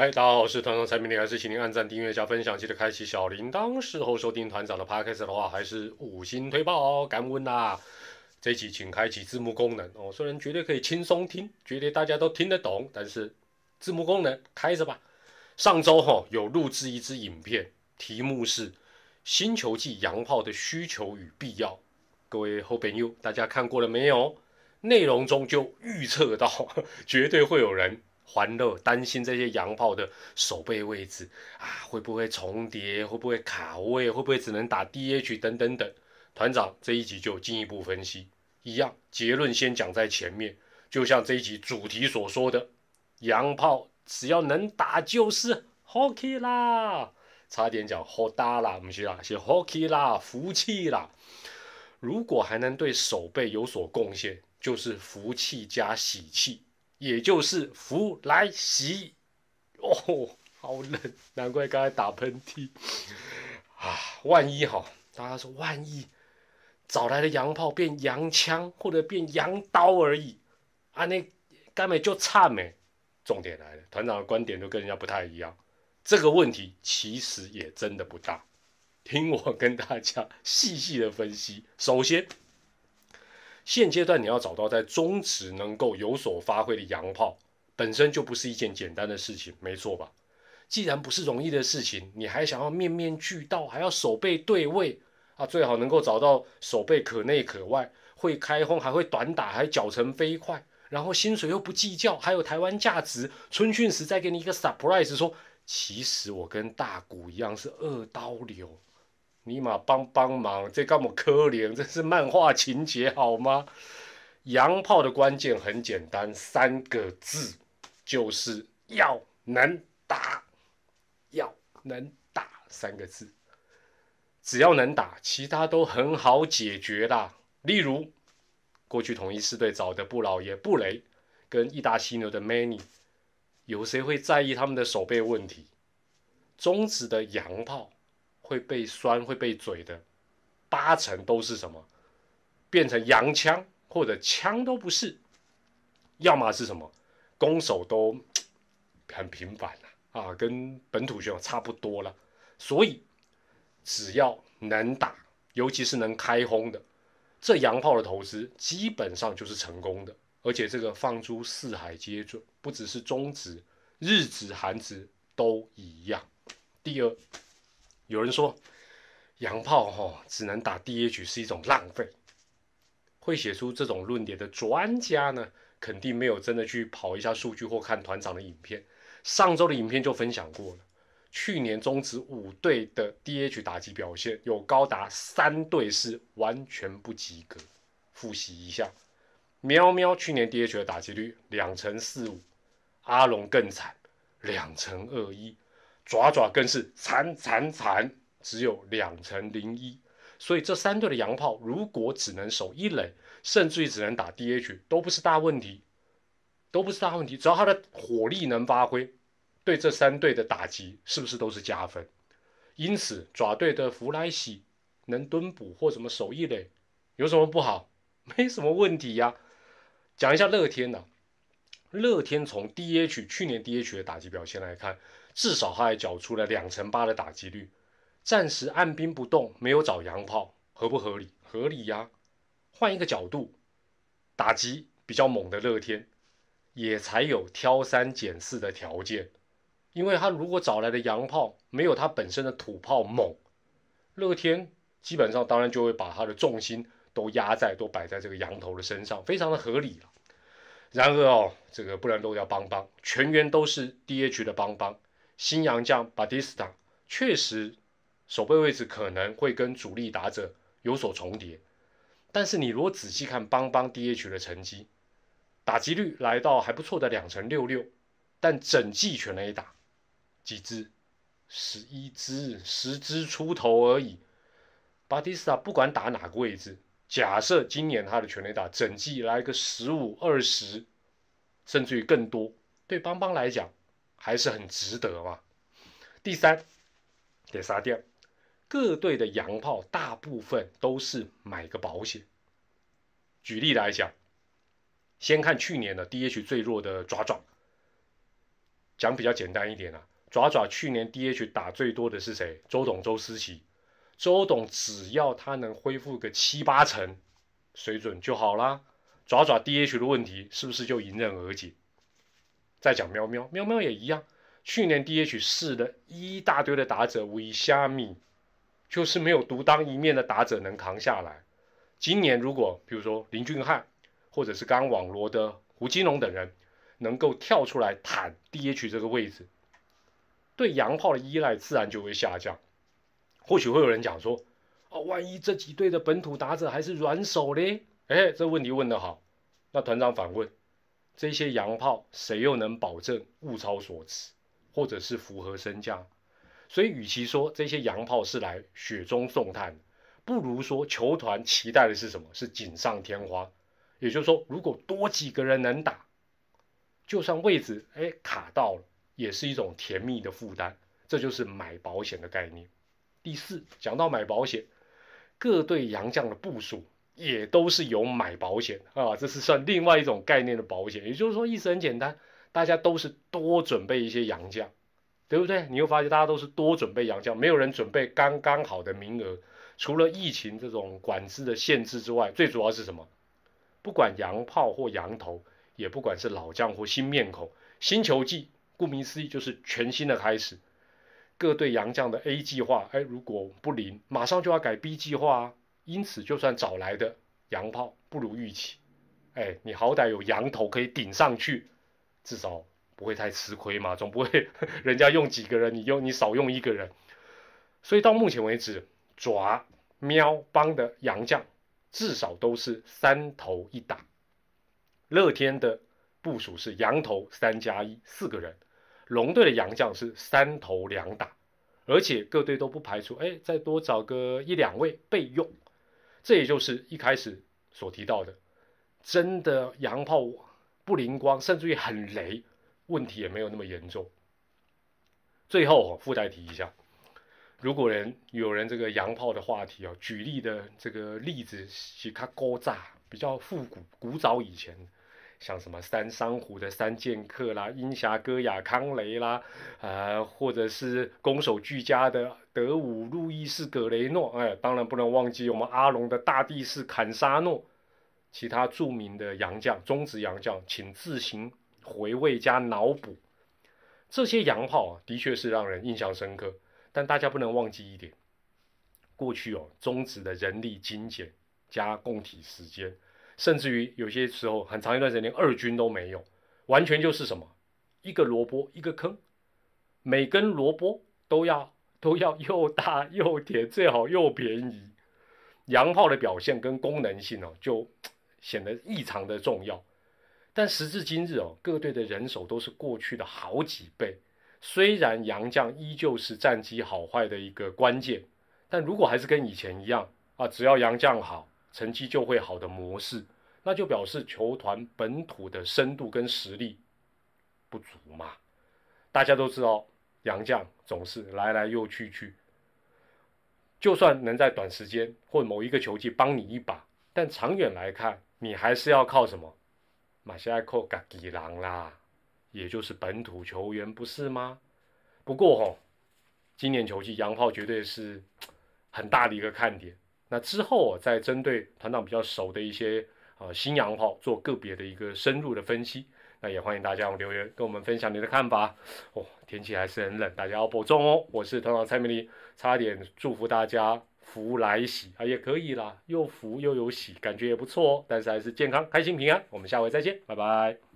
[0.00, 3.78] 嗨，大家好，我是团长蔡明，还是请您按赞、订阅、加分享，记得开启小铃铛。
[3.78, 7.78] 事后收听团长的 podcast 的话，还是五星推爆哦，感恩呐！
[8.40, 13.34] 这集请开启字幕功能哦，虽然绝对可以轻松听，绝对大家都听得懂，但是
[13.78, 14.98] 字幕功能开着吧。
[15.58, 18.70] 上周哈有录制一支影片，题目是
[19.22, 21.72] 《星球季洋炮的需求与必要》，
[22.30, 24.38] 各位后朋友，大家看过了没有？
[24.80, 26.68] 内容中就预测到，
[27.06, 28.00] 绝对会有人。
[28.32, 33.04] 欢乐，担心这些洋炮的守备位置啊，会不会重叠？
[33.04, 34.08] 会不会卡位？
[34.08, 35.92] 会不会只能打 DH 等等等？
[36.32, 38.28] 团长这一集就进一步分析，
[38.62, 40.56] 一样结论先讲在前面，
[40.88, 42.68] 就像这一集主题所说的，
[43.18, 47.10] 洋炮只要能打就是 hockey 啦，
[47.48, 51.10] 差点讲 h 大啦，不是啦，是 hockey 啦，福气啦。
[51.98, 56.62] 如果还能对守备有所贡献，就是福气加喜气。
[57.00, 59.14] 也就是福来袭
[59.78, 61.00] 哦，好冷，
[61.32, 62.68] 难怪刚才打喷嚏
[63.78, 63.96] 啊！
[64.24, 64.84] 万一哈，
[65.14, 66.06] 大家说万一
[66.86, 70.38] 找来的洋炮变洋枪或者变洋刀而已
[70.92, 71.26] 啊，那
[71.72, 72.74] 根本就差没。
[73.24, 75.56] 重点来了，团长的观点都跟人家不太一样。
[76.04, 78.44] 这个问题其实也真的不大，
[79.04, 81.64] 听我跟大家细细的分析。
[81.78, 82.28] 首先。
[83.70, 87.38] 现阶段你要找到在中职能够有所发挥的洋炮，
[87.76, 90.10] 本身就不是一件简单的事情，没错吧？
[90.66, 94.98] 既然不是容易的事情，你还想要面面俱到，还要手背对位
[95.36, 103.30] 啊，最好能够找到手背可内可外，会开轰，还会短打，还脚程飞快，然后薪水又不计较，还有台湾价值。
[103.52, 105.32] 春训时再给你一个 surprise，说
[105.64, 108.68] 其实我跟大谷一样是二刀流。
[109.44, 111.72] 尼玛帮帮忙，这干么可怜？
[111.76, 113.66] 这是漫画情节好吗？
[114.44, 117.58] 洋炮的关键很简单，三个字，
[118.04, 120.44] 就是要能打，
[121.30, 123.32] 要能打三个字。
[124.42, 127.34] 只要能打，其他都很好解决啦。
[127.62, 128.10] 例如，
[128.88, 131.02] 过去统一四队找的布老爷布雷，
[131.48, 132.80] 跟意大犀牛的 Many，
[133.66, 135.66] 有谁会在意他们的手背问题？
[136.56, 137.90] 中指的洋炮。
[138.50, 140.02] 会被酸会被嘴的，
[140.68, 141.88] 八成都是什么？
[142.68, 145.16] 变成洋枪或者枪都不是，
[146.18, 146.90] 要么是什么？
[147.38, 148.20] 攻守都
[149.12, 152.12] 很平凡了啊，跟本土选手差不多了。
[152.58, 153.04] 所以
[153.84, 155.14] 只要能打，
[155.52, 156.82] 尤其是能开轰的，
[157.40, 160.16] 这洋炮的投资基本上就是成功的。
[160.42, 163.62] 而且这个放诸四海皆准，不只是中职、
[164.00, 166.20] 日职、韩职都一样。
[166.82, 167.16] 第二。
[168.10, 168.52] 有人说，
[169.38, 172.08] 洋炮哈只能打 DH 是一种浪费。
[173.20, 175.46] 会写出这种论点的专家呢，
[175.78, 178.84] 肯定没有真的去跑一下数据或看团长的影片。
[179.22, 180.80] 上周的影片就分享过了，
[181.30, 187.60] 去年中职五队的 DH 打击表现，有高达三队是完全不及格。
[188.12, 188.90] 复习一下，
[189.60, 192.40] 喵喵去年 DH 的打击率两成四五，
[193.02, 193.94] 阿龙更惨，
[194.40, 195.54] 两成二一。
[196.10, 198.10] 爪爪更是惨惨惨，
[198.40, 200.00] 只有两成零一，
[200.40, 203.12] 所以这三队的洋炮如果只能守一垒，
[203.44, 205.82] 甚至于只能打 DH，都不是大问题，
[206.72, 207.36] 都不是大问题。
[207.36, 209.14] 只要他的火力能发挥，
[209.62, 212.08] 对这三队的打击是不是都是加分？
[212.74, 214.64] 因此爪队的弗莱西
[215.06, 216.70] 能蹲补或什么守一垒，
[217.14, 217.88] 有什么不好？
[218.36, 219.36] 没什么问题呀。
[220.16, 221.04] 讲一下乐天呐，
[221.92, 224.98] 乐天从 DH 去年 DH 的打击表现来看。
[225.34, 227.70] 至少他还缴出了两成八的打击率，
[228.22, 231.32] 暂时按兵不动，没有找洋炮，合不合理？
[231.42, 232.10] 合理呀。
[232.72, 233.54] 换一个角度，
[234.36, 236.08] 打击比较猛的乐天，
[236.74, 239.30] 也才有挑三拣四的条件。
[239.92, 243.34] 因为他如果找来的洋炮没有他本身的土炮猛，
[244.14, 244.70] 乐天
[245.02, 250.10] 基本上当然就会把他的重心都压在都摆在这个羊头的身上，非常的合理了。
[250.92, 254.98] 然而哦，这个不能漏掉邦邦，全员都是 DH 的邦邦。
[255.40, 256.70] 新洋将巴蒂斯塔
[257.08, 257.74] 确实
[258.26, 261.58] 守备位置可能会跟主力打者有所重叠，
[262.30, 264.86] 但是你如果仔细看邦邦 DH 的成绩，
[265.64, 267.86] 打击率来到还不错的两成六六，
[268.38, 269.74] 但整季全垒打
[270.44, 270.90] 几支？
[271.48, 274.18] 十一支，十支出头而已。
[275.08, 276.76] 巴蒂斯塔不管打哪个位置，
[277.08, 280.84] 假设今年他的全垒打整季来个十五二十，
[281.64, 282.52] 甚至于更多，
[282.86, 283.70] 对邦邦来讲。
[284.22, 285.40] 还是很值得嘛。
[286.22, 286.62] 第三，
[287.50, 287.98] 得杀掉
[288.68, 292.22] 各队的洋炮，大部分都是买个保险。
[293.42, 294.12] 举例来讲，
[295.18, 297.40] 先看去年的 DH 最弱的爪爪，
[298.98, 302.60] 讲比较简单一点啊，爪爪去年 DH 打最多的是谁？
[302.68, 303.62] 周董周思齐。
[304.18, 307.16] 周董只要他能恢复个七八成
[307.74, 308.82] 水准就好啦。
[309.26, 311.72] 爪爪 DH 的问题是不是就迎刃而解？
[312.80, 314.24] 再讲喵喵，喵喵也一样。
[314.64, 318.16] 去年 DH 试了一大堆的打者，无疑虾米
[318.88, 321.44] 就是没有独当一面的打者能扛下来。
[321.98, 323.86] 今年如果比如说林俊汉，
[324.30, 326.52] 或者是刚网罗的胡金龙等人，
[326.98, 329.48] 能够跳出来坦 DH 这个位置，
[330.56, 332.58] 对洋炮的依赖自然就会下降。
[333.42, 334.42] 或许会有人讲说
[334.88, 339.22] ：“哦，万一这几队的本土打者还是软手嘞？”哎，这问题问得好。
[339.72, 340.50] 那团长反问：
[341.20, 344.30] 这些洋炮谁又能保证物超所值，
[344.72, 346.06] 或者是符合身价？
[346.70, 349.76] 所以，与其说这些洋炮是来雪中送炭，
[350.24, 352.26] 不如说球团期待的是什么？
[352.32, 353.50] 是锦上添花。
[353.98, 356.06] 也就是说，如果多几个人能打，
[357.06, 358.82] 就算位置哎卡到了，
[359.14, 360.74] 也是一种甜蜜的负担。
[361.06, 362.66] 这就是买保险的概念。
[363.22, 364.64] 第四，讲到买保险，
[365.36, 366.82] 各队洋将的部署
[367.20, 371.04] 也都是有买保险啊，这是算另外一种概念的保险。
[371.04, 372.18] 也就是说，意思很简单，
[372.50, 374.70] 大家都是多准备一些洋将，
[375.28, 375.66] 对不对？
[375.70, 379.38] 你会发现大家都是多准备洋将，没有人准备刚刚好的名额。
[379.76, 383.06] 除了疫情这种管制的限制之外，最主要是什么？
[383.82, 385.42] 不管洋炮或洋头，
[385.76, 387.50] 也不管是老将或新面孔，
[387.80, 390.58] 新球季顾名思义就是全新的开始。
[391.38, 395.52] 各队洋将的 A 计划，哎，如果不灵，马上就要改 B 计划啊。
[395.84, 397.16] 因此，就算找来的
[397.48, 398.78] 洋炮不如预期，
[399.34, 401.68] 哎，你好歹有洋头可以顶上去，
[402.24, 402.64] 至少
[402.96, 403.96] 不会太吃亏嘛。
[403.96, 404.48] 总不会
[404.84, 406.90] 人家用几个人，你用你少用一个人。
[407.82, 409.64] 所以到目前为止，爪
[409.98, 411.44] 喵帮的洋将。
[411.92, 414.06] 至少都是三头一打，
[415.08, 415.80] 乐天的
[416.22, 418.56] 部署是羊头三加一四个人，
[419.08, 421.36] 龙队的洋将是三头两打，
[421.86, 425.50] 而且各队都不排除哎再多找个一两位备用，
[426.22, 428.34] 这也就是一开始所提到的，
[429.02, 430.24] 真的洋炮
[430.84, 432.42] 不灵光，甚至于很雷，
[432.86, 434.08] 问题也没有那么严重。
[435.48, 436.72] 最后附带提一下。
[437.60, 444.74] 如果人有人这个洋炮的话题哦，举例的这个例子是它高炸比较复古古早以前，
[445.40, 449.42] 像什么三商虎的三剑客啦，鹰侠哥雅康雷啦，
[449.80, 457.64] 呃，或者是攻守俱佳的德武路易士葛雷诺，哎，当然不能忘记我们阿龙的大帝士坎沙诺，
[458.30, 461.50] 其他著名的洋将中职洋将，请自行
[461.82, 463.16] 回味加脑补，
[464.10, 466.54] 这些洋炮啊，的确是让人印象深刻。
[466.92, 468.12] 但大家不能忘记一点，
[469.16, 471.32] 过去哦，中职的人力精简
[471.70, 472.94] 加供体时间，
[473.40, 476.22] 甚至于有些时候很长一段时间连二军都没有，
[476.66, 477.56] 完全就是什么
[478.02, 479.16] 一个萝卜一个坑，
[480.02, 484.90] 每根萝卜都要都要又大又甜，最好又便宜。
[485.64, 487.90] 洋炮的表现跟功能性哦，就
[488.42, 489.82] 显得异常的重要。
[490.52, 494.18] 但时至今日哦，各队的人手都是过去的好几倍。
[494.60, 498.22] 虽然洋将依旧是战绩好坏的一个关键，
[498.68, 503.24] 但如果还是跟以前一样啊，只要洋将好，成绩就会好的模式，
[503.62, 506.78] 那就表示球团本土的深度跟实力
[507.68, 508.32] 不足嘛。
[509.12, 509.86] 大家都知道，
[510.22, 512.34] 杨将总是来来又去去，
[513.80, 519.56] 就算能在短时间或某一个球季帮你一把，但长远来看，你还是要靠什么？
[520.22, 521.92] 马西亚靠嘎吉郎啦。
[522.52, 524.58] 也就是本土球员不是吗？
[525.22, 525.76] 不过哈，
[526.56, 528.20] 今年球季洋炮绝对是
[528.90, 529.96] 很大的一个看点。
[530.30, 533.06] 那之后再针对团长比较熟的一些
[533.36, 536.06] 啊新洋炮做个别的一个深入的分析。
[536.40, 538.74] 那也欢迎大家留言跟我们分享你的看法。
[539.12, 541.26] 哦，天气还是很冷，大家要保重哦。
[541.30, 548.04] 我是团长蔡明丽，差点祝福大家福来喜啊，也可以啦，又福又有喜，感觉也不错哦。
[548.08, 549.44] 但是还是健康、开心、平安。
[549.50, 550.89] 我们下回再见，拜拜。